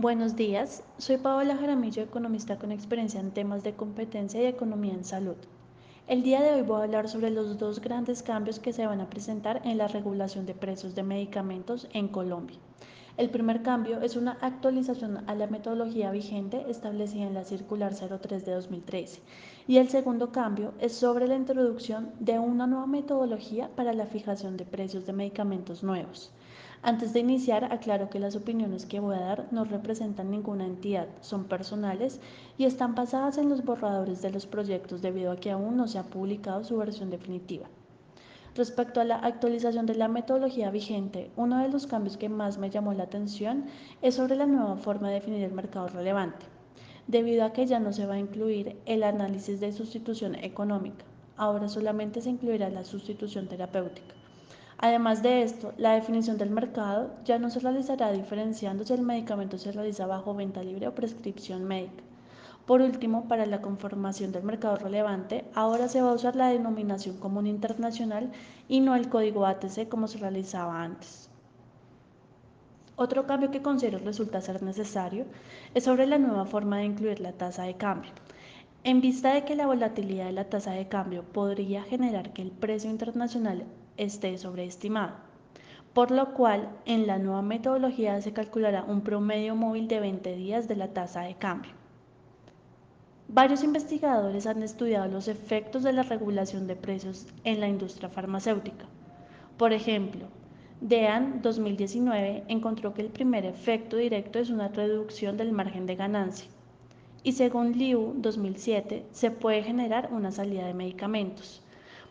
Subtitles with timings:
[0.00, 5.02] Buenos días, soy Paola Jaramillo, economista con experiencia en temas de competencia y economía en
[5.02, 5.34] salud.
[6.06, 9.00] El día de hoy voy a hablar sobre los dos grandes cambios que se van
[9.00, 12.58] a presentar en la regulación de precios de medicamentos en Colombia.
[13.16, 18.46] El primer cambio es una actualización a la metodología vigente establecida en la Circular 03
[18.46, 19.20] de 2013
[19.66, 24.56] y el segundo cambio es sobre la introducción de una nueva metodología para la fijación
[24.56, 26.30] de precios de medicamentos nuevos.
[26.82, 31.08] Antes de iniciar, aclaro que las opiniones que voy a dar no representan ninguna entidad,
[31.20, 32.20] son personales
[32.56, 35.98] y están basadas en los borradores de los proyectos debido a que aún no se
[35.98, 37.66] ha publicado su versión definitiva.
[38.54, 42.70] Respecto a la actualización de la metodología vigente, uno de los cambios que más me
[42.70, 43.66] llamó la atención
[44.00, 46.46] es sobre la nueva forma de definir el mercado relevante,
[47.08, 51.04] debido a que ya no se va a incluir el análisis de sustitución económica,
[51.36, 54.17] ahora solamente se incluirá la sustitución terapéutica.
[54.80, 59.58] Además de esto, la definición del mercado ya no se realizará diferenciando si el medicamento
[59.58, 62.04] se realiza bajo venta libre o prescripción médica.
[62.64, 67.16] Por último, para la conformación del mercado relevante, ahora se va a usar la denominación
[67.16, 68.30] común internacional
[68.68, 71.28] y no el código ATC como se realizaba antes.
[72.94, 75.24] Otro cambio que considero resulta ser necesario
[75.74, 78.12] es sobre la nueva forma de incluir la tasa de cambio.
[78.84, 82.52] En vista de que la volatilidad de la tasa de cambio podría generar que el
[82.52, 83.64] precio internacional
[83.98, 85.16] esté sobreestimado,
[85.92, 90.68] por lo cual en la nueva metodología se calculará un promedio móvil de 20 días
[90.68, 91.72] de la tasa de cambio.
[93.28, 98.86] Varios investigadores han estudiado los efectos de la regulación de precios en la industria farmacéutica.
[99.58, 100.28] Por ejemplo,
[100.80, 106.48] DEAN 2019 encontró que el primer efecto directo es una reducción del margen de ganancia
[107.24, 111.62] y según Liu 2007 se puede generar una salida de medicamentos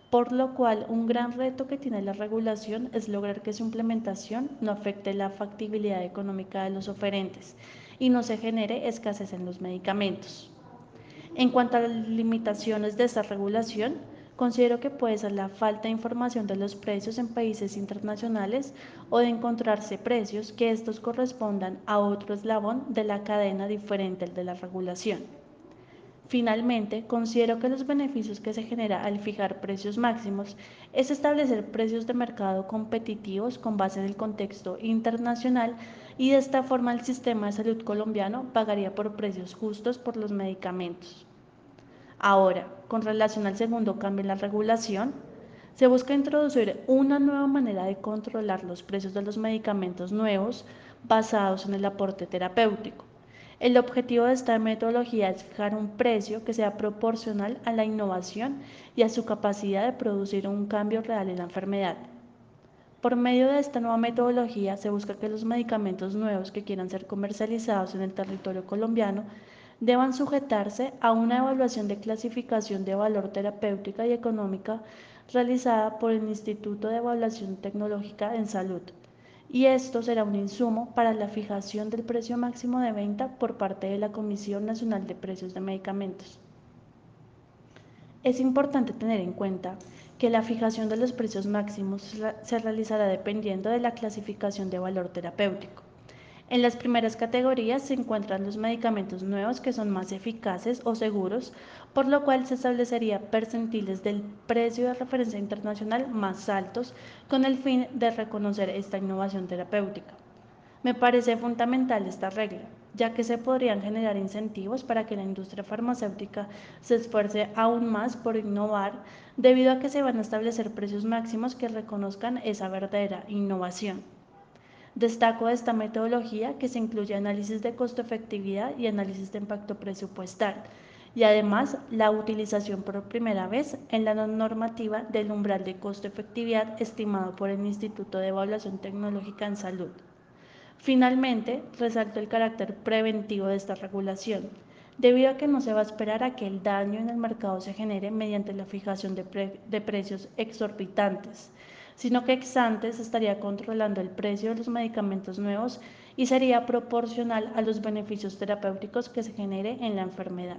[0.09, 4.49] por lo cual un gran reto que tiene la regulación es lograr que su implementación
[4.61, 7.55] no afecte la factibilidad económica de los oferentes
[7.99, 10.49] y no se genere escasez en los medicamentos.
[11.36, 13.95] En cuanto a las limitaciones de esta regulación,
[14.37, 18.73] considero que puede ser la falta de información de los precios en países internacionales
[19.09, 24.33] o de encontrarse precios que estos correspondan a otro eslabón de la cadena diferente al
[24.33, 25.23] de la regulación.
[26.27, 30.58] Finalmente, considero que los beneficios que se genera al fijar precios máximos
[30.92, 35.77] es establecer precios de mercado competitivos con base en el contexto internacional
[36.17, 40.33] y de esta forma el sistema de salud colombiano pagaría por precios justos por los
[40.33, 41.26] medicamentos.
[42.20, 45.14] Ahora, con relación al segundo cambio en la regulación,
[45.76, 50.65] se busca introducir una nueva manera de controlar los precios de los medicamentos nuevos
[51.04, 53.07] basados en el aporte terapéutico
[53.60, 58.58] el objetivo de esta metodología es fijar un precio que sea proporcional a la innovación
[58.95, 61.98] y a su capacidad de producir un cambio real en la enfermedad.
[63.02, 67.08] Por medio de esta nueva metodología se busca que los medicamentos nuevos que quieran ser
[67.08, 69.23] comercializados en el territorio colombiano
[69.80, 74.82] deban sujetarse a una evaluación de clasificación de valor terapéutica y económica
[75.34, 78.82] realizada por el Instituto de Evaluación Tecnológica en Salud
[79.49, 83.87] y esto será un insumo para la fijación del precio máximo de venta por parte
[83.87, 86.39] de la Comisión Nacional de Precios de Medicamentos.
[88.23, 89.77] Es importante tener en cuenta
[90.17, 95.09] que la fijación de los precios máximos se realizará dependiendo de la clasificación de valor
[95.09, 95.86] terapéutico.
[96.49, 101.52] En las primeras categorías se encuentran los medicamentos nuevos que son más eficaces o seguros,
[101.91, 106.93] por lo cual se establecería percentiles del precio de referencia internacional más altos
[107.27, 110.13] con el fin de reconocer esta innovación terapéutica.
[110.83, 112.61] Me parece fundamental esta regla,
[112.93, 116.47] ya que se podrían generar incentivos para que la industria farmacéutica
[116.79, 118.93] se esfuerce aún más por innovar,
[119.35, 124.17] debido a que se van a establecer precios máximos que reconozcan esa verdadera innovación.
[124.97, 130.63] Destaco de esta metodología que se incluye análisis de costo-efectividad y análisis de impacto presupuestal
[131.13, 137.35] y además la utilización por primera vez en la normativa del umbral de costo-efectividad estimado
[137.35, 139.91] por el Instituto de Evaluación Tecnológica en Salud.
[140.80, 144.50] Finalmente, resalto el carácter preventivo de esta regulación,
[144.97, 147.61] debido a que no se va a esperar a que el daño en el mercado
[147.61, 151.51] se genere mediante la fijación de, de precios exorbitantes,
[151.97, 155.81] sino que ex antes estaría controlando el precio de los medicamentos nuevos
[156.15, 160.57] y sería proporcional a los beneficios terapéuticos que se genere en la enfermedad.